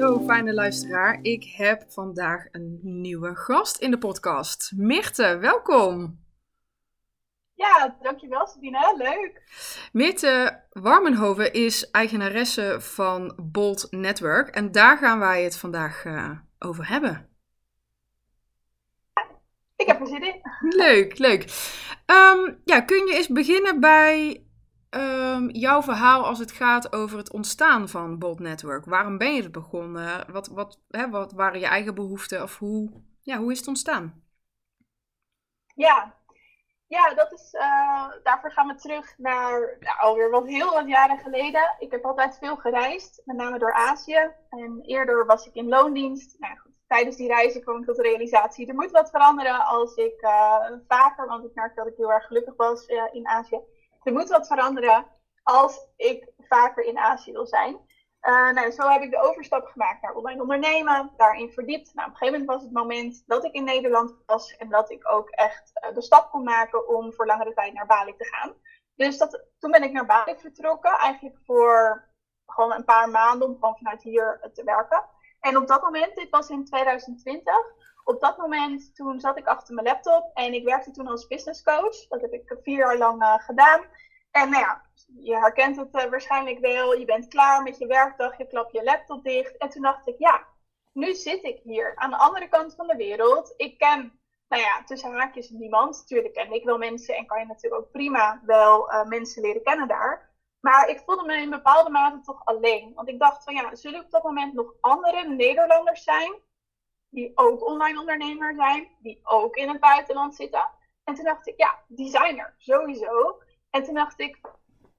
[0.00, 1.18] Zo, fijne luisteraar.
[1.22, 4.72] Ik heb vandaag een nieuwe gast in de podcast.
[4.76, 6.24] Mirte, welkom.
[7.54, 8.94] Ja, dankjewel Sabine.
[8.96, 9.42] Leuk.
[9.92, 14.48] Mirte Warmenhoven is eigenaresse van Bolt Network.
[14.48, 17.28] En daar gaan wij het vandaag uh, over hebben.
[19.76, 20.40] Ik heb er zin in.
[20.60, 21.40] Leuk, leuk.
[22.06, 24.44] Um, ja, kun je eens beginnen bij
[24.90, 28.84] um, jouw verhaal als het gaat over het ontstaan van Bolt Network?
[28.84, 30.32] Waarom ben je het begonnen?
[30.32, 32.42] Wat, wat, hè, wat waren je eigen behoeften?
[32.42, 32.90] Of hoe,
[33.22, 34.24] ja, hoe is het ontstaan?
[35.74, 36.14] Ja,
[36.86, 41.76] ja dat is, uh, daarvoor gaan we terug naar alweer wat heel wat jaren geleden.
[41.78, 44.30] Ik heb altijd veel gereisd, met name door Azië.
[44.48, 46.36] En eerder was ik in loondienst.
[46.38, 50.22] Nou, tijdens die reizen kwam ik tot de realisatie, er moet wat veranderen als ik
[50.22, 53.60] uh, vaker, want ik merkte dat ik heel erg gelukkig was uh, in Azië
[54.02, 55.06] er moet wat veranderen
[55.42, 57.88] als ik vaker in Azië wil zijn.
[58.22, 61.94] Uh, nou, zo heb ik de overstap gemaakt naar online ondernemen, daarin verdiept.
[61.94, 64.90] Nou, op een gegeven moment was het moment dat ik in Nederland was en dat
[64.90, 68.24] ik ook echt uh, de stap kon maken om voor langere tijd naar Bali te
[68.24, 68.54] gaan.
[68.94, 72.08] Dus dat, toen ben ik naar Bali vertrokken, eigenlijk voor
[72.46, 75.04] gewoon een paar maanden om gewoon vanuit hier te werken.
[75.40, 77.54] En op dat moment, dit was in 2020,
[78.04, 81.62] op dat moment toen zat ik achter mijn laptop en ik werkte toen als business
[81.62, 82.06] coach.
[82.08, 83.80] Dat heb ik vier jaar lang uh, gedaan.
[84.30, 84.82] En nou ja,
[85.20, 86.94] je herkent het uh, waarschijnlijk wel.
[86.94, 89.56] Je bent klaar met je werkdag, je klapt je laptop dicht.
[89.56, 90.46] En toen dacht ik, ja,
[90.92, 93.54] nu zit ik hier aan de andere kant van de wereld.
[93.56, 95.96] Ik ken, nou ja, tussen haakjes niemand.
[95.96, 99.62] Natuurlijk ken ik wel mensen en kan je natuurlijk ook prima wel uh, mensen leren
[99.62, 100.28] kennen daar.
[100.60, 102.92] Maar ik voelde me in bepaalde mate toch alleen.
[102.94, 106.32] Want ik dacht van ja, zullen op dat moment nog andere Nederlanders zijn
[107.10, 110.68] die ook online ondernemer zijn, die ook in het buitenland zitten.
[111.04, 113.42] En toen dacht ik, ja, die zijn er sowieso.
[113.70, 114.40] En toen dacht ik,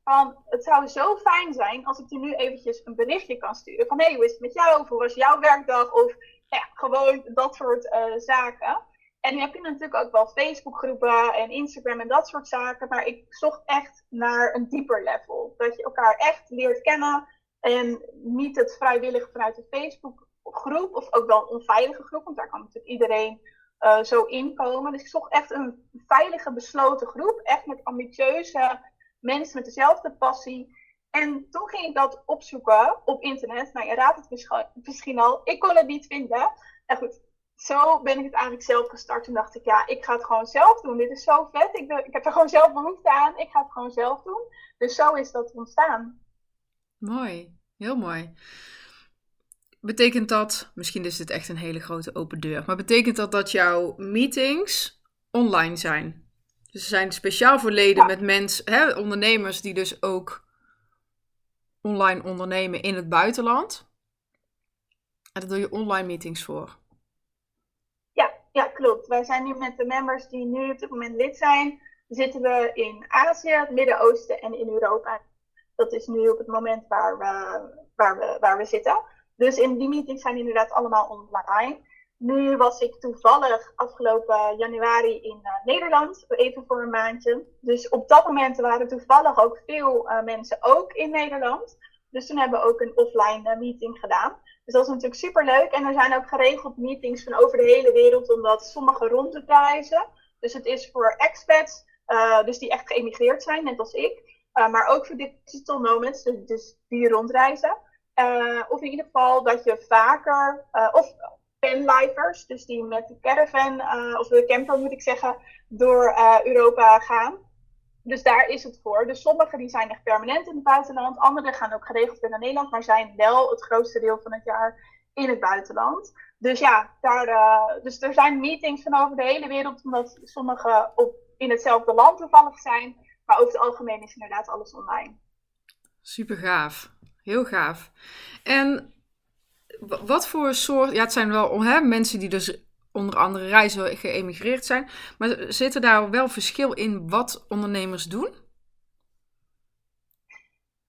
[0.04, 3.88] van, het zou zo fijn zijn als ik die nu eventjes een berichtje kan sturen.
[3.88, 4.82] Van, hé, hey, hoe is het met jou?
[4.82, 5.94] Of hoe was jouw werkdag?
[5.94, 6.16] Of
[6.48, 8.82] ja, gewoon dat soort uh, zaken.
[9.20, 12.88] En nu heb je natuurlijk ook wel Facebookgroepen en Instagram en dat soort zaken.
[12.88, 15.54] Maar ik zocht echt naar een dieper level.
[15.58, 17.28] Dat je elkaar echt leert kennen.
[17.60, 22.38] En niet het vrijwillig vanuit de Facebook groep, of ook wel een onveilige groep, want
[22.38, 23.42] daar kan natuurlijk iedereen
[23.80, 24.92] uh, zo inkomen.
[24.92, 28.80] Dus ik zocht echt een veilige, besloten groep, echt met ambitieuze
[29.20, 30.80] mensen met dezelfde passie.
[31.10, 33.74] En toen ging ik dat opzoeken op internet.
[33.74, 34.30] Nou, je raadt het
[34.84, 36.52] misschien al, ik kon het niet vinden.
[36.86, 37.22] En goed,
[37.56, 39.24] zo ben ik het eigenlijk zelf gestart.
[39.24, 40.98] Toen dacht ik, ja, ik ga het gewoon zelf doen.
[40.98, 41.70] Dit is zo vet.
[41.74, 43.38] Ik, ik heb er gewoon zelf behoefte aan.
[43.38, 44.42] Ik ga het gewoon zelf doen.
[44.78, 46.22] Dus zo is dat ontstaan.
[46.98, 48.34] Mooi, heel mooi
[49.82, 53.52] betekent dat, misschien is dit echt een hele grote open deur, maar betekent dat dat
[53.52, 56.30] jouw meetings online zijn?
[56.72, 60.48] Dus ze zijn speciaal voor leden met mensen, hè, ondernemers die dus ook
[61.82, 63.90] online ondernemen in het buitenland.
[65.34, 66.78] En daar doe je online meetings voor.
[68.12, 69.08] Ja, ja, klopt.
[69.08, 72.72] Wij zijn nu met de members die nu op dit moment lid zijn, zitten we
[72.74, 75.22] in Azië, het Midden-Oosten en in Europa.
[75.76, 77.60] Dat is nu op het moment waar we,
[77.96, 79.04] waar we, waar we zitten.
[79.42, 81.78] Dus in die meetings zijn inderdaad allemaal online.
[82.18, 87.46] Nu was ik toevallig afgelopen januari in uh, Nederland, even voor een maandje.
[87.62, 91.78] Dus op dat moment waren toevallig ook veel uh, mensen ook in Nederland.
[92.10, 94.36] Dus toen hebben we ook een offline uh, meeting gedaan.
[94.66, 95.72] Dus dat is natuurlijk super leuk.
[95.72, 99.44] En er zijn ook geregeld meetings van over de hele wereld, omdat sommige rond te
[99.44, 100.08] prijzen.
[100.40, 101.86] Dus het is voor expats,
[102.46, 104.44] dus die echt geëmigreerd zijn, net als ik.
[104.54, 107.78] maar ook voor digital nomads, dus, dus die rondreizen.
[108.16, 111.14] Uh, of in ieder geval dat je vaker, uh, of
[111.60, 117.00] fanlifers, dus die met de caravan, uh, of de camper moet ik zeggen, door Europa
[117.00, 117.38] gaan.
[118.04, 119.06] Dus daar is het voor.
[119.06, 122.40] Dus sommigen die zijn echt permanent in het buitenland, anderen gaan ook geregeld weer naar
[122.40, 126.14] Nederland, maar zijn wel het grootste deel van het jaar in het buitenland.
[126.38, 127.26] Dus ja, daar,
[127.84, 132.18] dus er zijn meetings van over de hele wereld, omdat sommigen op, in hetzelfde land
[132.18, 132.96] toevallig zijn.
[133.26, 135.16] Maar over het algemeen is inderdaad alles online.
[136.02, 136.92] Super gaaf.
[137.24, 137.92] Heel gaaf.
[138.44, 138.94] En
[139.80, 140.92] wat voor soort.
[140.92, 144.90] Ja, het zijn wel hè, mensen die dus onder andere reizen geëmigreerd zijn.
[145.18, 148.34] Maar zit er daar wel verschil in wat ondernemers doen?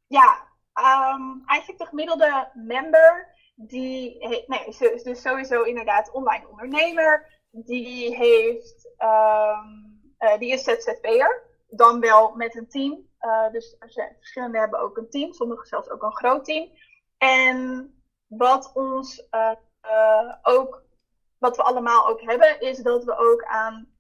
[0.06, 3.30] Ja, um, eigenlijk de gemiddelde member.
[3.54, 7.40] Die nee, is dus sowieso inderdaad online ondernemer.
[7.50, 8.88] Die heeft.
[8.98, 11.50] Um, uh, die is ZZP'er.
[11.68, 13.10] Dan wel met een team.
[13.26, 13.76] Uh, dus
[14.18, 16.70] verschillende hebben ook een team, sommige zelfs ook een groot team.
[17.18, 17.88] En
[18.26, 19.52] wat ons uh,
[19.86, 20.82] uh, ook,
[21.38, 23.90] wat we allemaal ook hebben, is dat we ook aan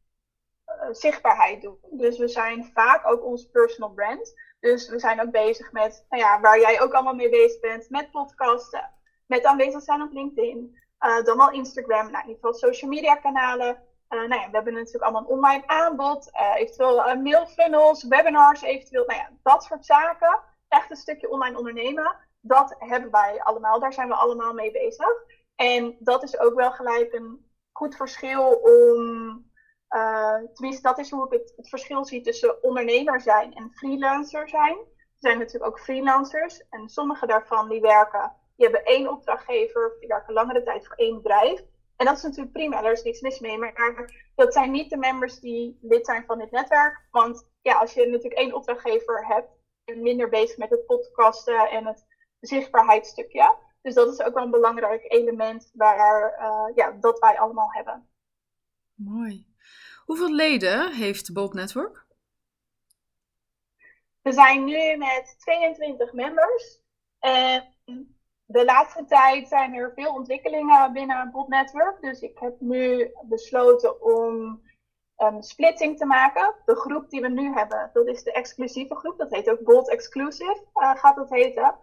[0.90, 1.78] zichtbaarheid doen.
[1.90, 4.34] Dus we zijn vaak ook ons personal brand.
[4.60, 7.90] Dus we zijn ook bezig met, nou ja, waar jij ook allemaal mee bezig bent,
[7.90, 8.90] met podcasten,
[9.26, 10.78] met aanwezig zijn op LinkedIn.
[11.24, 13.82] dan wel Instagram, nou, in ieder geval social media kanalen.
[14.16, 19.28] Nou ja, we hebben natuurlijk allemaal een online aanbod, eventueel mailfunnels, webinars, eventueel, nou ja,
[19.42, 20.40] dat soort zaken.
[20.68, 25.24] Echt een stukje online ondernemen, dat hebben wij allemaal, daar zijn we allemaal mee bezig.
[25.56, 29.50] En dat is ook wel gelijk een goed verschil om
[30.52, 34.76] tenminste, dat is hoe ik het, het, verschil zie tussen ondernemer zijn en freelancer zijn.
[34.76, 40.08] Er zijn natuurlijk ook freelancers en sommige daarvan die werken, die hebben één opdrachtgever, die
[40.08, 41.64] werken langere tijd voor één bedrijf.
[41.96, 43.58] En dat is natuurlijk prima, daar is niks mis mee.
[43.58, 47.06] Maar dat zijn niet de members die lid zijn van dit netwerk.
[47.10, 49.48] Want ja, als je natuurlijk één opdrachtgever hebt,
[49.84, 52.06] je minder bezig met het podcasten en het
[52.40, 53.56] zichtbaarheidsstukje.
[53.82, 58.08] Dus dat is ook wel een belangrijk element waar, uh, ja, dat wij allemaal hebben.
[58.94, 59.46] Mooi.
[60.04, 62.06] Hoeveel leden heeft Bold Network?
[64.22, 66.80] We zijn nu met 22 members.
[67.18, 67.74] En
[68.52, 72.00] de laatste tijd zijn er veel ontwikkelingen binnen Bold Network.
[72.00, 74.62] Dus ik heb nu besloten om
[75.16, 76.54] een splitsing te maken.
[76.64, 79.18] De groep die we nu hebben, dat is de exclusieve groep.
[79.18, 81.74] Dat heet ook Bold Exclusive, uh, gaat dat heten.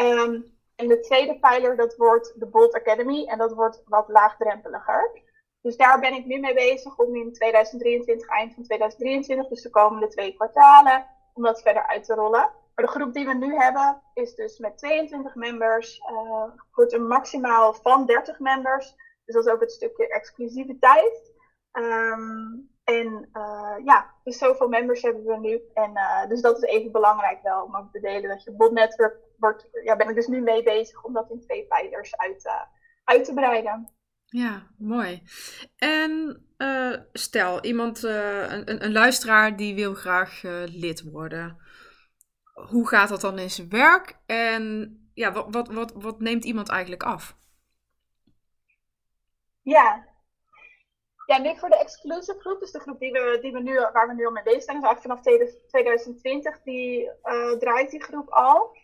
[0.00, 3.24] Um, en de tweede pijler, dat wordt de Bold Academy.
[3.24, 5.22] En dat wordt wat laagdrempeliger.
[5.60, 9.70] Dus daar ben ik nu mee bezig om in 2023, eind van 2023, dus de
[9.70, 12.50] komende twee kwartalen, om dat verder uit te rollen.
[12.76, 17.06] Maar de groep die we nu hebben is dus met 22 members, uh, wordt een
[17.06, 18.94] maximaal van 30 members.
[19.24, 21.32] Dus dat is ook het stukje exclusiviteit.
[21.72, 25.60] Um, en uh, ja, dus zoveel members hebben we nu.
[25.74, 29.16] En uh, dus dat is even belangrijk wel om ook te delen dat je botnetwerk
[29.38, 32.48] wordt, ja, ben ik dus nu mee bezig om dat in twee pijlers uit,
[33.04, 33.90] uit te breiden.
[34.24, 35.22] Ja, mooi.
[35.76, 36.42] En
[37.12, 41.65] stel, iemand, een, een, luisteraar die wil graag lid worden.
[42.56, 44.18] Hoe gaat dat dan in zijn werk?
[44.26, 47.36] En ja, wat, wat, wat, wat neemt iemand eigenlijk af?
[49.62, 50.06] Ja.
[51.26, 54.08] Ja, nu voor de exclusive groep, dus de groep die we, die we nu, waar
[54.08, 57.10] we nu al mee bezig zijn, dus eigenlijk vanaf 2020, die
[57.58, 58.76] draait die groep al.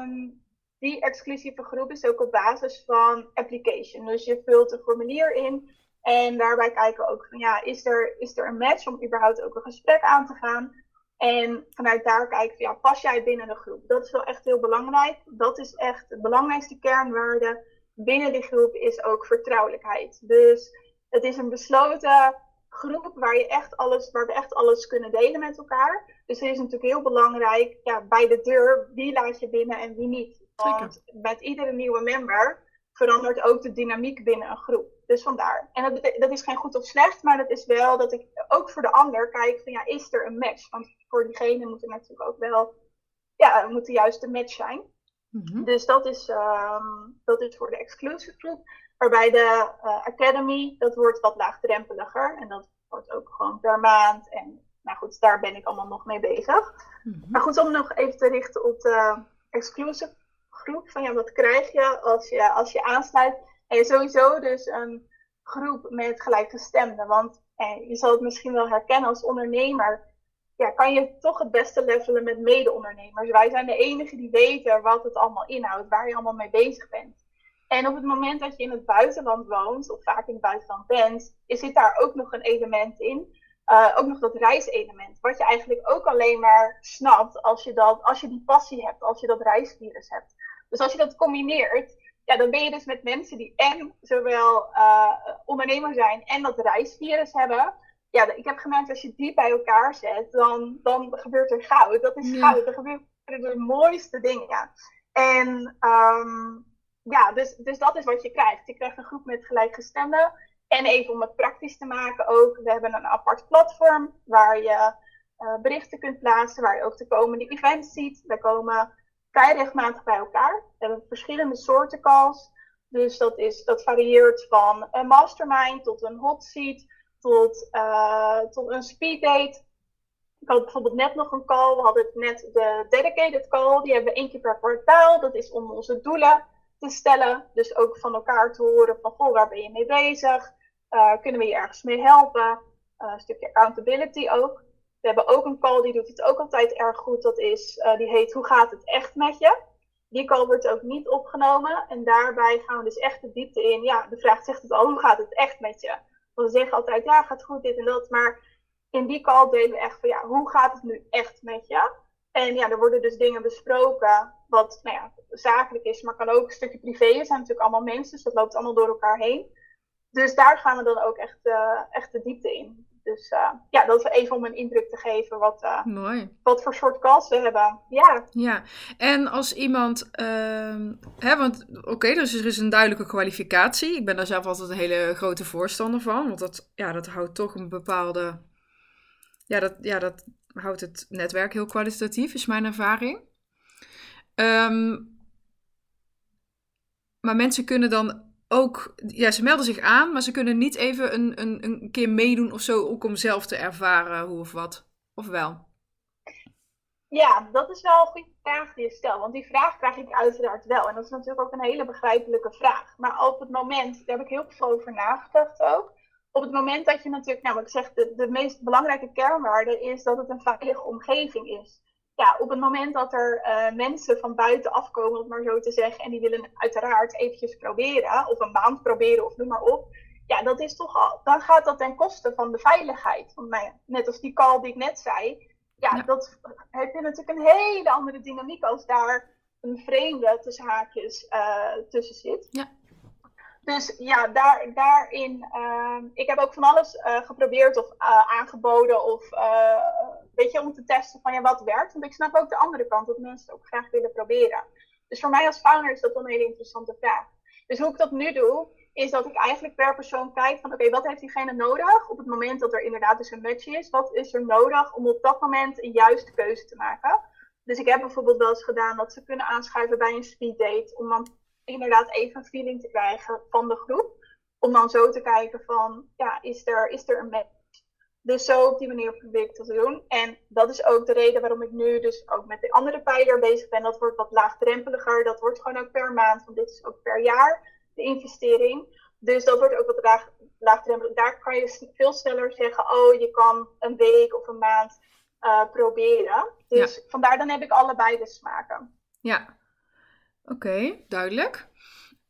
[0.00, 0.46] Um,
[0.78, 4.06] die exclusieve groep is ook op basis van application.
[4.06, 5.70] Dus je vult een formulier in
[6.02, 9.54] en daarbij kijken ook van ja, is er, is er een match om überhaupt ook
[9.54, 10.74] een gesprek aan te gaan?
[11.18, 13.88] En vanuit daar kijken van ja, pas jij binnen de groep?
[13.88, 15.18] Dat is wel echt heel belangrijk.
[15.24, 20.28] Dat is echt de belangrijkste kernwaarde binnen die groep is ook vertrouwelijkheid.
[20.28, 20.70] Dus
[21.08, 22.34] het is een besloten
[22.68, 26.22] groep waar, je echt alles, waar we echt alles kunnen delen met elkaar.
[26.26, 29.94] Dus het is natuurlijk heel belangrijk ja, bij de deur wie laat je binnen en
[29.94, 30.46] wie niet.
[30.56, 32.62] Want met iedere nieuwe member
[32.98, 34.86] verandert ook de dynamiek binnen een groep.
[35.06, 35.70] Dus vandaar.
[35.72, 38.70] En dat, dat is geen goed of slecht, maar dat is wel dat ik ook
[38.70, 40.70] voor de ander kijk van ja, is er een match?
[40.70, 42.74] Want voor diegene moet er natuurlijk ook wel,
[43.36, 44.82] ja, moet de juiste match zijn.
[45.28, 45.64] Mhm.
[45.64, 48.68] Dus dat is, um, dat is voor de exclusive groep.
[48.96, 52.36] Waarbij de uh, Academy, dat wordt wat laagdrempeliger.
[52.40, 54.28] En dat wordt ook gewoon per maand.
[54.30, 56.74] En nou goed, daar ben ik allemaal nog mee bezig.
[57.02, 57.30] Mhm.
[57.30, 60.14] Maar goed, om nog even te richten op de exclusive
[60.58, 60.90] groep.
[60.90, 63.36] Van ja, wat krijg je als je, als je aansluit?
[63.66, 65.08] En sowieso dus een
[65.42, 67.06] groep met gelijkgestemden.
[67.06, 70.06] Want eh, je zal het misschien wel herkennen als ondernemer.
[70.56, 73.30] Ja, kan je toch het beste levelen met mede-ondernemers.
[73.30, 76.88] Wij zijn de enigen die weten wat het allemaal inhoudt, waar je allemaal mee bezig
[76.88, 77.26] bent.
[77.68, 80.86] En op het moment dat je in het buitenland woont, of vaak in het buitenland
[80.86, 83.36] bent, zit daar ook nog een element in.
[83.72, 85.18] Uh, ook nog dat reiselement.
[85.20, 89.02] Wat je eigenlijk ook alleen maar snapt als je, dat, als je die passie hebt,
[89.02, 90.34] als je dat reisvirus hebt.
[90.68, 94.68] Dus als je dat combineert, ja, dan ben je dus met mensen die en zowel
[94.72, 95.12] uh,
[95.44, 97.74] ondernemer zijn en dat reisvirus hebben.
[98.10, 102.02] Ja, ik heb gemerkt als je die bij elkaar zet, dan, dan gebeurt er goud.
[102.02, 102.66] Dat is goud.
[102.66, 104.70] Er gebeuren de mooiste dingen.
[105.12, 106.66] En um,
[107.02, 108.66] ja, dus, dus dat is wat je krijgt.
[108.66, 110.32] Je krijgt een groep met gelijkgestemden.
[110.68, 114.94] En even om het praktisch te maken ook, we hebben een apart platform waar je
[115.38, 118.22] uh, berichten kunt plaatsen, waar je ook de komende events ziet.
[118.26, 118.92] We komen
[119.30, 120.62] vrij regelmatig bij elkaar.
[120.78, 122.50] We hebben verschillende soorten calls.
[122.88, 126.86] Dus dat, is, dat varieert van een mastermind tot een hot seat,
[127.20, 129.66] tot, uh, tot een speed date.
[130.40, 131.76] Ik had bijvoorbeeld net nog een call.
[131.76, 133.82] We hadden net de dedicated call.
[133.82, 135.20] Die hebben we één keer per kwartaal.
[135.20, 136.44] Dat is om onze doelen
[136.78, 137.44] te stellen.
[137.54, 140.52] Dus ook van elkaar te horen van, goh, waar ben je mee bezig?
[140.90, 142.60] Uh, kunnen we je ergens mee helpen?
[142.98, 144.62] Uh, een stukje accountability ook.
[145.00, 147.22] We hebben ook een call, die doet het ook altijd erg goed.
[147.22, 149.58] Dat is, uh, die heet Hoe gaat het echt met je?
[150.08, 151.84] Die call wordt ook niet opgenomen.
[151.88, 153.82] En daarbij gaan we dus echt de diepte in.
[153.82, 155.96] Ja, de vraag zegt het al, hoe gaat het echt met je?
[156.34, 158.10] Want we zeggen altijd, ja, gaat goed, dit en dat.
[158.10, 158.40] Maar
[158.90, 161.90] in die call delen we echt van, ja, hoe gaat het nu echt met je?
[162.30, 166.44] En ja, er worden dus dingen besproken wat nou ja, zakelijk is, maar kan ook
[166.44, 167.06] een stukje privé.
[167.18, 169.56] We zijn natuurlijk allemaal mensen, dus dat loopt allemaal door elkaar heen.
[170.10, 172.87] Dus daar gaan we dan ook echt, uh, echt de diepte in.
[173.14, 176.36] Dus uh, ja, dat is even om een indruk te geven wat, uh, Mooi.
[176.42, 177.80] wat voor soort calls we hebben.
[177.88, 178.24] Ja.
[178.30, 178.62] Ja,
[178.96, 180.08] en als iemand,
[181.18, 183.96] hè, want oké, dus er is een duidelijke kwalificatie.
[183.96, 187.34] Ik ben daar zelf altijd een hele grote voorstander van, want dat, ja, dat houdt
[187.34, 188.40] toch een bepaalde,
[189.46, 193.20] ja dat, ja, dat houdt het netwerk heel kwalitatief, is mijn ervaring.
[194.34, 195.16] Um,
[197.20, 201.14] maar mensen kunnen dan ook, ja, ze melden zich aan, maar ze kunnen niet even
[201.14, 204.86] een, een, een keer meedoen of zo, ook om zelf te ervaren hoe of wat.
[205.14, 205.66] Of wel?
[207.08, 209.20] Ja, dat is wel een goede vraag die je stelt.
[209.20, 210.88] Want die vraag krijg ik uiteraard wel.
[210.88, 212.94] En dat is natuurlijk ook een hele begrijpelijke vraag.
[212.96, 215.92] Maar op het moment, daar heb ik heel veel over nagedacht ook.
[216.32, 220.02] Op het moment dat je natuurlijk, nou, ik zeg, de, de meest belangrijke kernwaarde is
[220.02, 221.80] dat het een veilige omgeving is
[222.18, 225.60] ja, op het moment dat er uh, mensen van buiten afkomen, om het maar zo
[225.60, 229.62] te zeggen, en die willen uiteraard eventjes proberen, of een maand proberen, of noem maar
[229.62, 229.86] op.
[230.26, 233.34] Ja, dat is toch al, dan gaat dat ten koste van de veiligheid.
[233.34, 236.38] Want nou net als die call die ik net zei, ja, dat
[236.70, 242.14] heb je natuurlijk een hele andere dynamiek als daar een vreemde tussen haakjes uh, tussen
[242.14, 242.46] zit.
[242.50, 242.70] Ja.
[243.68, 249.04] Dus ja, daar, daarin, uh, ik heb ook van alles uh, geprobeerd of uh, aangeboden
[249.04, 249.28] of
[250.34, 251.92] weet je, om te testen van ja, wat werkt.
[251.92, 254.64] Want ik snap ook de andere kant, dat mensen ook graag willen proberen.
[255.08, 257.26] Dus voor mij als founder is dat wel een hele interessante vraag.
[257.66, 260.90] Dus hoe ik dat nu doe, is dat ik eigenlijk per persoon kijk van oké,
[260.90, 263.90] wat heeft diegene nodig op het moment dat er inderdaad dus een match is?
[263.90, 267.20] Wat is er nodig om op dat moment een juiste keuze te maken?
[267.64, 270.94] Dus ik heb bijvoorbeeld wel eens gedaan dat ze kunnen aanschuiven bij een speed date,
[270.96, 271.26] om dan
[271.68, 274.26] inderdaad even een feeling te krijgen van de groep.
[274.58, 277.56] Om dan zo te kijken van, ja, is er, is er een match?
[278.22, 280.04] Dus zo op die manier probeer ik dat te doen.
[280.08, 283.38] En dat is ook de reden waarom ik nu dus ook met de andere pijler
[283.38, 283.82] bezig ben.
[283.82, 285.24] Dat wordt wat laagdrempeliger.
[285.24, 289.06] Dat wordt gewoon ook per maand, want dit is ook per jaar de investering.
[289.18, 291.14] Dus dat wordt ook wat laag, laagdrempelig.
[291.14, 294.98] Daar kan je veel sneller zeggen, oh, je kan een week of een maand
[295.40, 296.48] uh, proberen.
[296.68, 298.98] Dus vandaar dan heb ik allebei de smaken.
[299.20, 299.56] Ja,
[300.50, 301.68] oké, duidelijk.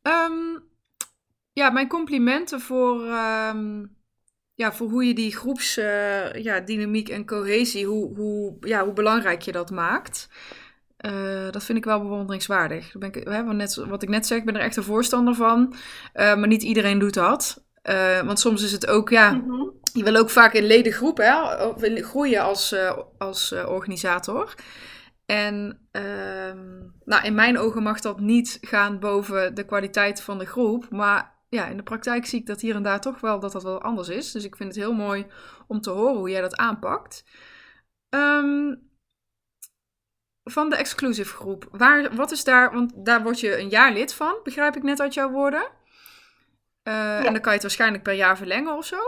[0.03, 0.65] Um,
[1.53, 3.03] ja, mijn complimenten voor...
[3.03, 3.97] Um
[4.59, 9.43] ja, voor hoe je die groepsdynamiek ja, dynamiek en cohesie, hoe, hoe, ja, hoe belangrijk
[9.43, 10.29] je dat maakt.
[11.07, 12.93] Uh, dat vind ik wel bewonderingswaardig.
[12.99, 15.75] ben ik, hè, net, wat ik net zeg, ik ben er echt een voorstander van.
[16.15, 17.65] Uh, maar niet iedereen doet dat.
[18.25, 19.73] Want soms is het ook, ja, mm -hmm.
[19.93, 22.75] je wil ook vaak in ledengroep hè, groeien als,
[23.19, 24.55] als organisator.
[25.31, 30.47] En ehm, nou, in mijn ogen mag dat niet gaan boven de kwaliteit van de
[30.47, 30.91] groep.
[30.91, 33.63] Maar ja, in de praktijk zie ik dat hier en daar toch wel dat dat
[33.63, 34.33] wel anders is.
[34.33, 35.27] Dus ik vind het heel mooi
[35.67, 37.25] om te horen hoe jij dat aanpakt.
[38.09, 38.91] Um,
[40.45, 41.69] van de exclusive groep.
[41.71, 45.01] Waar, wat is daar, want daar word je een jaar lid van, begrijp ik net
[45.01, 45.63] uit jouw woorden.
[45.63, 47.25] Uh, ja.
[47.25, 48.99] En dan kan je het waarschijnlijk per jaar verlengen of zo.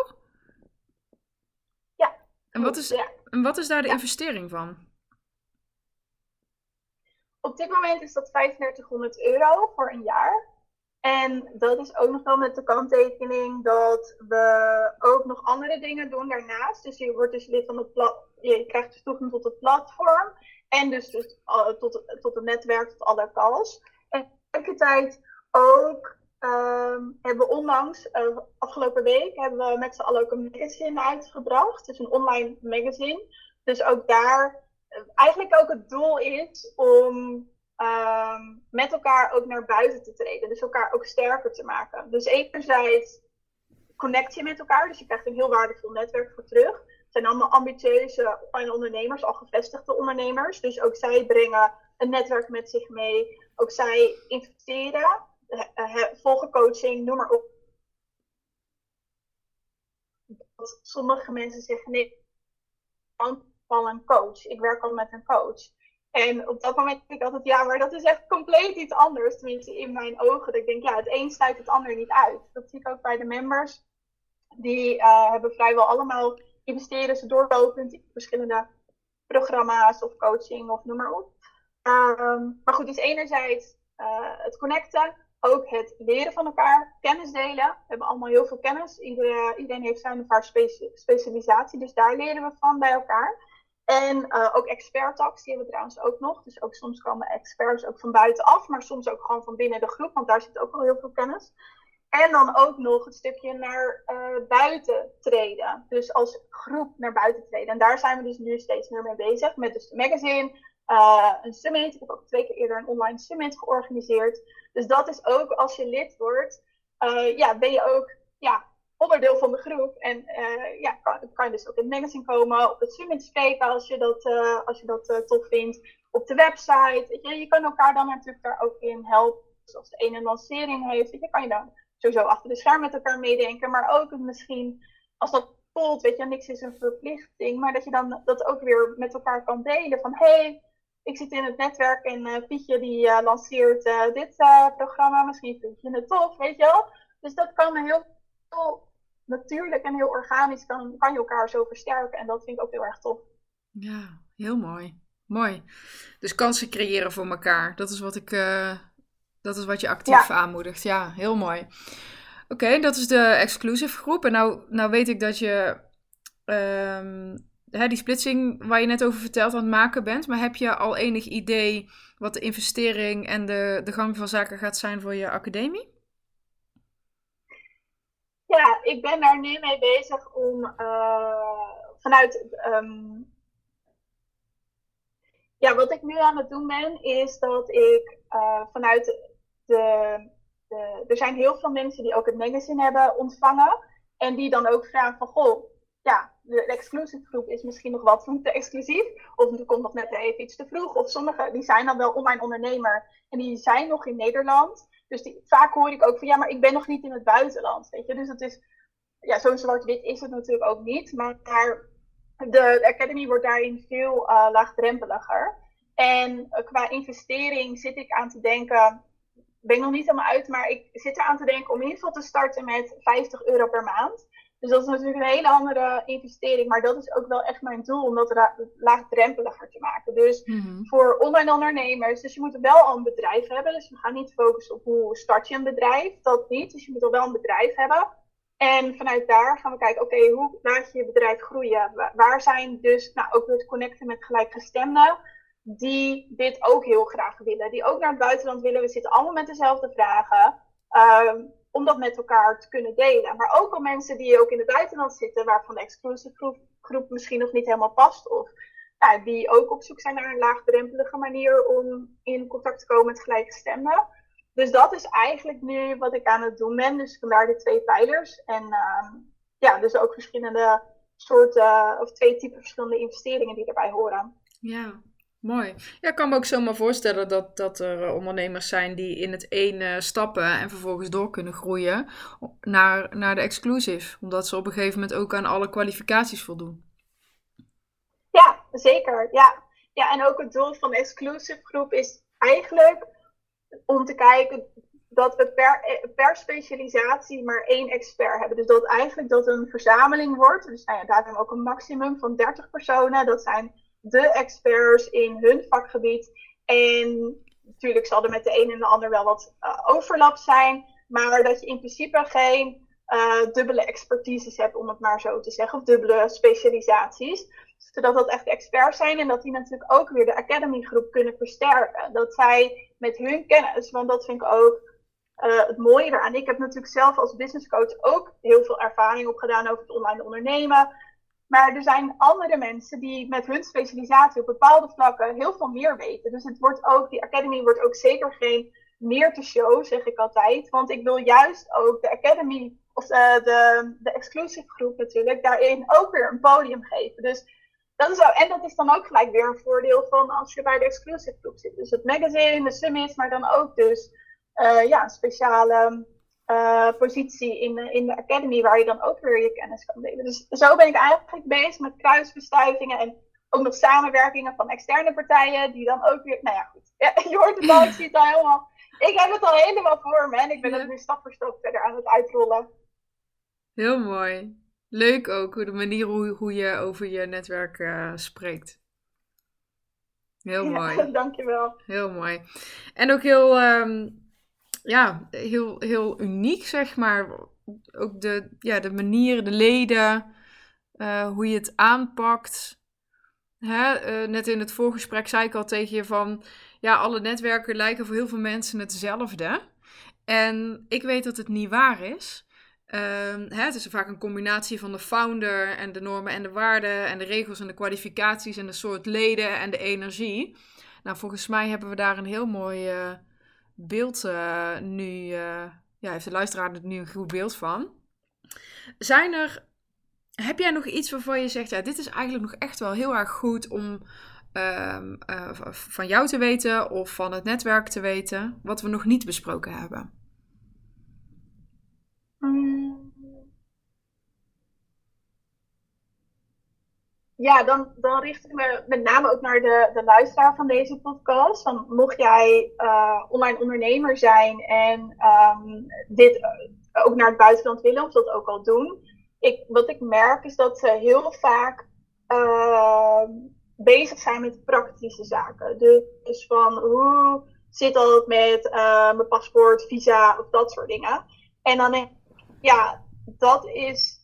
[1.95, 2.17] Ja.
[2.51, 3.09] En wat is, ja.
[3.25, 4.89] en wat is daar de investering van?
[7.41, 10.49] Op dit moment is dat 3500 euro voor een jaar.
[11.01, 16.11] En dat is ook nog wel met de kanttekening dat we ook nog andere dingen
[16.11, 16.83] doen daarnaast.
[16.83, 20.33] Dus je wordt dus lid van het plat, je krijgt dus toegang tot het platform.
[20.69, 23.83] En dus, dus uh, tot, tot het netwerk, tot alle calls.
[24.09, 25.21] En tegelijkertijd
[25.51, 30.51] ook um, hebben we onlangs, uh, afgelopen week, hebben we met z'n allen ook een
[30.53, 31.87] magazine uitgebracht.
[31.87, 33.25] Dus een online magazine.
[33.65, 34.63] Dus ook daar,
[35.15, 37.17] eigenlijk ook het doel is om
[37.77, 40.49] um, met elkaar ook naar buiten te treden.
[40.49, 42.11] Dus elkaar ook sterker te maken.
[42.11, 43.21] Dus enerzijds
[43.97, 44.89] connect je met elkaar.
[44.89, 46.79] Dus je krijgt een heel waardevol netwerk voor terug.
[46.89, 50.61] Het zijn allemaal ambitieuze ondernemers, al gevestigde ondernemers.
[50.61, 53.39] Dus ook zij brengen een netwerk met zich mee.
[53.55, 55.27] Ook zij investeren,
[56.13, 57.45] volgen coaching, noem maar op.
[60.83, 62.05] Sommige mensen zeggen nee,
[63.17, 64.47] ik van een coach.
[64.47, 65.61] Ik werk al met een coach.
[66.11, 69.37] En op dat moment denk ik altijd, ja, maar dat is echt compleet iets anders.
[69.37, 70.53] Tenminste, in mijn ogen.
[70.53, 72.41] Dat ik denk, ja, het een sluit het ander niet uit.
[72.53, 73.89] Dat zie ik ook bij de members.
[74.57, 78.67] Die uh, hebben vrijwel allemaal, investeren ze doorlopend in verschillende
[79.27, 81.33] programma's of coaching of noem maar op.
[81.83, 87.67] Um, maar goed, dus enerzijds uh, het connecten, ook het leren van elkaar, kennis delen.
[87.67, 88.99] We hebben allemaal heel veel kennis.
[88.99, 93.50] Iedereen, iedereen heeft zijn of haar speci specialisatie, dus daar leren we van bij elkaar.
[93.91, 96.43] En uh, ook expert talks, die hebben we trouwens ook nog.
[96.43, 99.89] Dus ook soms komen experts ook van buitenaf, maar soms ook gewoon van binnen de
[99.89, 101.53] groep, want daar zit ook wel heel veel kennis.
[102.09, 105.87] En dan ook nog het stukje naar uh, buiten treden.
[105.89, 107.69] Dus als groep naar buiten treden.
[107.69, 109.57] En daar zijn we dus nu steeds meer mee bezig.
[109.57, 110.51] Met dus de magazine,
[111.43, 111.95] een summit.
[111.95, 114.43] Ik heb ook twee keer eerder een online summit georganiseerd.
[114.73, 116.63] Dus dat is ook als je lid wordt,
[117.37, 118.65] ja, ben je ook ja,
[119.01, 119.97] onderdeel van de groep.
[119.97, 123.69] En uh, ja, kan, kan, je dus ook in het komen, op het summit spreken
[123.69, 125.99] als je dat, uh, als je dat uh, tof vindt.
[126.11, 127.19] Op de website.
[127.23, 129.49] Je, je kan elkaar dan natuurlijk daar ook in helpen.
[129.65, 132.81] Dus als de ene een lancering heeft, je, kan je dan sowieso achter de scherm
[132.81, 133.71] met elkaar meedenken.
[133.71, 134.85] Maar ook misschien,
[135.19, 137.61] als dat voelt, weet je, niks is een verplichting.
[137.61, 140.01] Maar dat je dan dat ook weer met elkaar kan delen.
[140.01, 140.63] Van, hey,
[141.03, 143.83] ik zit in het netwerk en Pietje die lanceert
[144.15, 144.37] dit
[144.77, 145.23] programma.
[145.23, 146.85] Misschien vind je het tof, weet je wel.
[147.21, 148.05] Dus dat kan heel
[149.31, 152.19] natuurlijk en heel organisch kan, kan je elkaar zo versterken.
[152.19, 153.19] En dat vind ik ook heel erg tof.
[153.71, 155.01] Ja, heel mooi.
[155.27, 155.63] Mooi.
[156.19, 157.77] Dus kansen creëren voor elkaar.
[157.77, 158.33] Dat is wat ik.
[158.33, 158.79] Uh,
[159.41, 160.83] dat is wat je actief aanmoedigt.
[160.83, 161.67] Ja, heel mooi.
[162.49, 164.25] Oké, dat is de exclusive groep.
[164.25, 165.77] En nou, nou weet ik dat je
[166.45, 170.27] um, hè, die splitsing waar je net over verteld aan het maken bent.
[170.27, 174.59] Maar heb je al enig idee wat de investering en de, de gang van zaken
[174.59, 176.00] gaat zijn voor je academie?
[178.57, 182.47] Ja, ik ben daar nu mee bezig om uh, vanuit.
[182.67, 183.33] Um,
[185.59, 189.05] ja, wat ik nu aan het doen ben, is dat ik uh, vanuit
[189.65, 190.17] de,
[190.69, 193.79] de, Er zijn heel veel mensen die ook het magazine hebben ontvangen.
[194.17, 195.65] En die dan ook vragen van, goh,
[196.03, 199.05] ja, de, exclusive groep is misschien nog wat te exclusief.
[199.37, 200.95] Of er komt nog net even iets te vroeg.
[200.95, 204.89] Of sommigen die zijn dan wel online ondernemer en die zijn nog in Nederland.
[205.11, 207.25] Dus die, vaak hoor ik ook van ja, maar ik ben nog niet in het
[207.25, 207.89] buitenland.
[207.89, 208.15] Weet je?
[208.15, 208.61] Dus het is,
[209.21, 211.13] ja, zo zwart-wit is het natuurlijk ook niet.
[211.13, 211.35] Maar
[212.37, 215.57] de, de Academy wordt daarin veel uh, laagdrempeliger.
[215.95, 219.05] En uh, qua investering zit ik aan te denken,
[219.61, 221.89] ben ik nog niet helemaal uit, maar ik zit er aan te denken om in
[221.89, 224.27] ieder geval te starten met 50 euro per maand.
[224.61, 226.69] Dus dat is natuurlijk een hele andere investering.
[226.69, 230.15] Maar dat is ook wel echt mijn doel om dat laagdrempeliger te maken.
[230.15, 230.85] Dus mhm.
[230.85, 232.21] voor online ondernemers.
[232.21, 233.73] Dus je moet wel al een bedrijf hebben.
[233.73, 236.13] Dus we gaan niet focussen op hoe start je een bedrijf.
[236.23, 236.73] Dat niet.
[236.73, 238.09] Dus je moet al wel een bedrijf hebben.
[238.57, 241.93] En vanuit daar gaan we kijken, oké, hoe laat je je bedrijf groeien?
[242.15, 245.19] Waar zijn dus, nou ook het connecten met gelijkgestemden,
[245.63, 247.71] die dit ook heel graag willen.
[247.71, 248.81] Die ook naar het buitenland willen.
[248.81, 250.63] We zitten allemaal met dezelfde vragen.
[251.27, 253.37] Um, om dat met elkaar te kunnen delen.
[253.37, 257.11] Maar ook al mensen die ook in het buitenland zitten, waarvan de exclusive groep, groep
[257.11, 258.31] misschien nog niet helemaal past.
[258.31, 258.51] Of
[258.99, 263.07] ja, die ook op zoek zijn naar een laagdrempelige manier om in contact te komen
[263.07, 264.07] met gelijkgestemden.
[264.55, 266.97] Dus dat is eigenlijk nu wat ik aan het doen ben.
[266.97, 268.45] Dus vandaar de twee pijlers.
[268.45, 269.13] En uh,
[269.59, 270.83] ja, dus ook verschillende
[271.17, 274.35] soorten, of twee typen verschillende investeringen die erbij horen.
[274.61, 275.01] Ja,
[275.41, 275.75] Mooi.
[276.01, 279.33] Ja, ik kan me ook zomaar voorstellen dat, dat er eh, ondernemers zijn die in
[279.33, 282.09] het ene stappen en vervolgens door kunnen groeien
[282.61, 284.17] naar, naar de exclusive.
[284.21, 286.85] Omdat ze op een gegeven moment ook aan alle kwalificaties voldoen.
[288.31, 289.29] Ja, zeker.
[289.33, 293.07] Ja, ja en ook het doel van de exclusive groep is eigenlijk
[293.87, 294.67] om te kijken
[295.09, 298.57] dat we per, eh, per specialisatie maar één expert hebben.
[298.57, 300.67] Dus dat eigenlijk dat een verzameling wordt.
[300.67, 303.27] Dus nou ja, daar hebben we ook een maximum van 30 personen.
[303.27, 306.31] Dat zijn de experts in hun vakgebied.
[306.65, 310.85] En natuurlijk zal er met de een en de ander wel wat uh, overlap zijn,
[311.09, 315.51] maar dat je in principe geen uh, dubbele expertises hebt, om het maar zo te
[315.51, 317.69] zeggen, of dubbele specialisaties.
[317.77, 321.37] Zodat dat echt experts zijn en dat die natuurlijk ook weer de Academy groep kunnen
[321.37, 322.13] versterken.
[322.13, 324.81] Dat zij met hun kennis, want dat vind ik ook
[325.45, 326.35] uh, het mooie eraan.
[326.35, 330.25] Ik heb natuurlijk zelf als business coach ook heel veel ervaring opgedaan over het online
[330.25, 330.89] ondernemen.
[331.51, 335.97] Maar er zijn andere mensen die met hun specialisatie op bepaalde vlakken heel veel meer
[335.97, 336.31] weten.
[336.31, 340.19] Dus het wordt ook, die Academy wordt ook zeker geen meer te show, zeg ik
[340.19, 340.69] altijd.
[340.69, 345.43] Want ik wil juist ook de Academy, of de, eh, de, de exclusive groep natuurlijk,
[345.43, 347.23] daarin ook weer een podium geven.
[347.23, 347.45] Dus
[347.97, 350.63] dat is ook, en dat is dan ook gelijk weer een voordeel van als je
[350.63, 351.77] bij de exclusive groep zit.
[351.77, 354.11] Dus het magazine, de summits, maar dan ook dus
[354.55, 356.07] uh, ja, speciale
[356.51, 360.03] uh, positie in de, in de academy, waar je dan ook weer je kennis kan
[360.03, 360.25] delen.
[360.25, 363.17] Dus zo ben ik eigenlijk bezig met kruisbestuivingen en
[363.49, 366.93] ook nog samenwerkingen van externe partijen, die dan ook weer, nou ja, goed.
[366.99, 368.69] Ja, je hoort het al, ik zie het al helemaal.
[368.99, 371.59] Ik heb het al helemaal voor me en ik ben het nu stap voor stap
[371.63, 372.69] verder aan het uitrollen.
[373.75, 374.59] Heel mooi.
[374.89, 378.81] Leuk ook, de manier hoe, hoe je over je netwerk uh, spreekt.
[380.43, 380.97] Heel mooi.
[380.97, 381.81] Ja, dankjewel.
[381.87, 382.41] Heel mooi.
[382.95, 384.30] En ook heel um,
[384.83, 387.29] ja, heel, heel uniek, zeg maar.
[387.93, 390.25] Ook de, ja, de manieren, de leden,
[390.97, 392.81] uh, hoe je het aanpakt.
[393.59, 394.23] Hè?
[394.23, 396.43] Uh, net in het voorgesprek zei ik al tegen je van...
[396.81, 399.61] Ja, alle netwerken lijken voor heel veel mensen hetzelfde.
[400.25, 402.47] En ik weet dat het niet waar is.
[402.87, 406.51] Ehm, hè, het is vaak een combinatie van de founder en de normen en de
[406.51, 410.57] waarden en de regels en de kwalificaties en de soort leden en de energie.
[411.03, 413.11] Nou, volgens mij hebben we daar een heel mooi uh,
[413.87, 415.27] beeld uh, nu.
[415.27, 415.65] Uh,
[415.99, 417.89] ja, heeft de luisteraar er nu een goed beeld van.
[418.99, 419.69] Zijn er.
[420.35, 423.17] Heb jij nog iets waarvan je zegt, ja, dit is eigenlijk nog echt wel heel
[423.17, 424.03] erg goed om
[424.53, 425.19] um,
[425.71, 429.73] van jou te weten of van het netwerk te weten, wat we nog niet besproken
[429.73, 430.20] hebben?
[437.41, 441.01] Ja, dan, dan richt ik me met name ook naar de, de luisteraar van deze
[441.01, 441.63] podcast.
[441.63, 447.81] Van, mocht jij uh, online ondernemer zijn en um, dit uh, ook naar het buitenland
[447.81, 448.99] willen, of dat ook al doen.
[449.39, 451.89] Ik, wat ik merk is dat ze heel vaak
[452.29, 453.23] uh,
[453.77, 455.79] bezig zijn met praktische zaken.
[455.79, 461.25] Dus van hoe zit dat met uh, mijn paspoort, visa of dat soort dingen.
[461.63, 462.09] En dan,
[462.61, 464.20] ja, dat is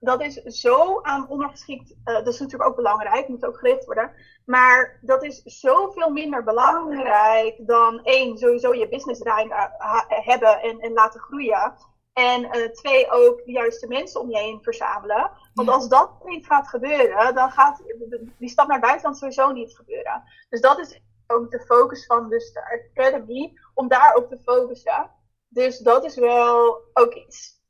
[0.00, 1.90] dat is zo aan ondergeschikt.
[1.90, 4.12] Uh, dat is natuurlijk ook belangrijk, moet ook gericht worden.
[4.46, 10.80] Maar dat is zoveel minder belangrijk dan één, sowieso je business draaien uh, hebben en,
[10.80, 11.74] en laten groeien.
[12.12, 15.30] En uh, twee, ook de juiste mensen om je heen verzamelen.
[15.54, 17.82] Want als dat niet gaat gebeuren, dan gaat
[18.38, 20.22] die stap naar buitenland sowieso niet gebeuren.
[20.48, 25.10] Dus dat is ook de focus van dus de Academy, om daar op te focussen.
[25.48, 27.62] Dus dat is wel ook iets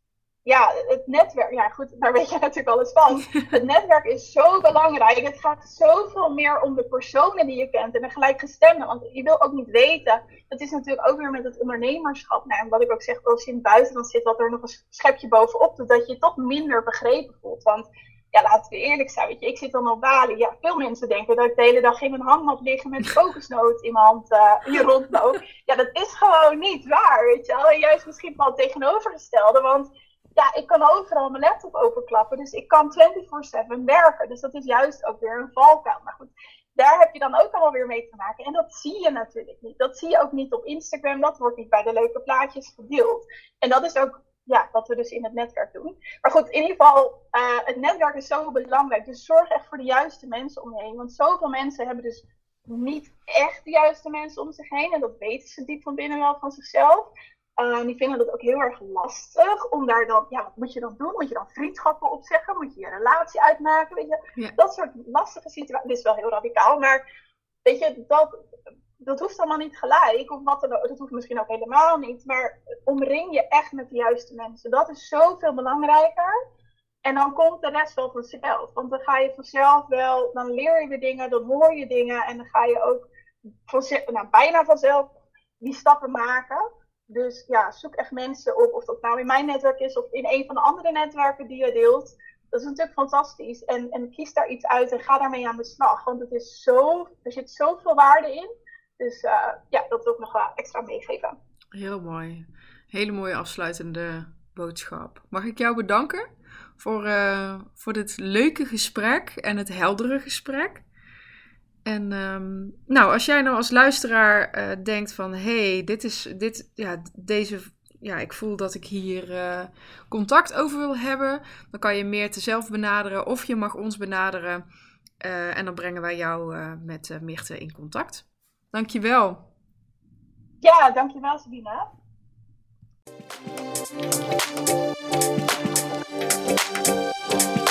[0.44, 3.22] ja, het netwerk, ja goed, daar weet je natuurlijk alles van.
[3.30, 5.18] Het netwerk is zo belangrijk.
[5.18, 8.86] Het gaat zoveel meer om de personen die je kent en de gelijkgestemden.
[8.86, 12.44] Want je wil ook niet weten, dat is natuurlijk ook weer met het ondernemerschap.
[12.44, 14.76] Nou, wat ik ook zeg, als je in het buitenland zit, wat er nog een
[14.90, 17.62] schepje bovenop doet, dat je je toch minder begrepen voelt.
[17.62, 17.88] Want
[18.30, 20.36] ja, laten we eerlijk zijn, weet je, ik zit dan op Bali.
[20.36, 23.82] Ja, veel mensen denken dat ik de hele dag in mijn hangmat liggen met kokosnoot
[23.82, 25.42] in mijn hand uh, hier rondloop.
[25.64, 27.70] Ja, dat is gewoon niet waar, weet je wel.
[27.70, 29.90] En juist misschien wel het tegenovergestelde, want
[30.34, 32.38] ja, ik kan overal mijn laptop openklappen.
[32.38, 32.94] Dus ik kan
[33.78, 34.28] 24-7 werken.
[34.28, 36.00] Dus dat is juist ook weer een valkuil.
[36.04, 36.30] Maar goed,
[36.72, 38.44] daar heb je dan ook allemaal weer mee te maken.
[38.44, 39.78] En dat zie je natuurlijk niet.
[39.78, 41.20] Dat zie je ook niet op Instagram.
[41.20, 43.26] Dat wordt niet bij de leuke plaatjes gedeeld.
[43.58, 45.98] En dat is ook ja, wat we dus in het netwerk doen.
[46.20, 49.04] Maar goed, in ieder geval, uh, het netwerk is zo belangrijk.
[49.04, 50.96] Dus zorg echt voor de juiste mensen om je heen.
[50.96, 52.26] Want zoveel mensen hebben dus
[52.62, 54.92] niet echt de juiste mensen om zich heen.
[54.92, 57.08] En dat weten ze diep van binnen wel van zichzelf.
[57.56, 60.80] Uh, die vinden dat ook heel erg lastig om daar dan, ja, wat moet je
[60.80, 61.12] dan doen?
[61.12, 62.56] Moet je dan vriendschappen opzeggen?
[62.56, 63.96] Moet je je relatie uitmaken?
[63.96, 65.88] Weet je, dat soort lastige situaties.
[65.88, 67.22] Dit is wel heel radicaal, maar
[67.62, 68.38] weet je, dat,
[68.96, 70.30] dat hoeft allemaal niet gelijk.
[70.30, 72.24] Of wat dan Dat hoeft misschien ook helemaal niet.
[72.24, 74.70] Maar omring je echt met de juiste mensen.
[74.70, 76.48] Dat is zoveel belangrijker.
[77.00, 78.72] En dan komt de rest wel vanzelf.
[78.72, 82.22] Want dan ga je vanzelf wel, dan leer je weer dingen, dan hoor je dingen.
[82.24, 83.08] En dan ga je ook
[83.64, 85.08] vanzelf, nou, bijna vanzelf
[85.58, 86.72] die stappen maken.
[87.06, 90.26] Dus ja, zoek echt mensen op, of dat nou in mijn netwerk is of in
[90.26, 92.16] een van de andere netwerken die je deelt.
[92.50, 93.64] Dat is natuurlijk fantastisch.
[93.64, 96.04] En, en kies daar iets uit en ga daarmee aan de slag.
[96.04, 98.50] Want het is zo, er zit zoveel waarde in.
[98.96, 101.38] Dus uh, ja, dat wil ik nog wel extra meegeven.
[101.68, 102.46] Heel mooi.
[102.86, 105.22] Hele mooie afsluitende boodschap.
[105.28, 106.28] Mag ik jou bedanken
[106.76, 110.82] voor, uh, voor dit leuke gesprek en het heldere gesprek.
[111.84, 116.34] En ehm, nou, als jij nou als luisteraar eh, denkt van, hé, hey, dit is,
[116.36, 117.60] dit, ja, deze,
[118.00, 119.64] ja, ik voel dat ik hier eh,
[120.08, 124.64] contact over wil hebben, dan kan je meer tezelf benaderen of je mag ons benaderen.
[125.16, 128.28] Eh, en dan brengen wij jou met Mirte in contact.
[128.70, 129.52] Dankjewel.
[130.60, 131.90] Ja, dankjewel Sabina.
[136.46, 137.63] Thank you.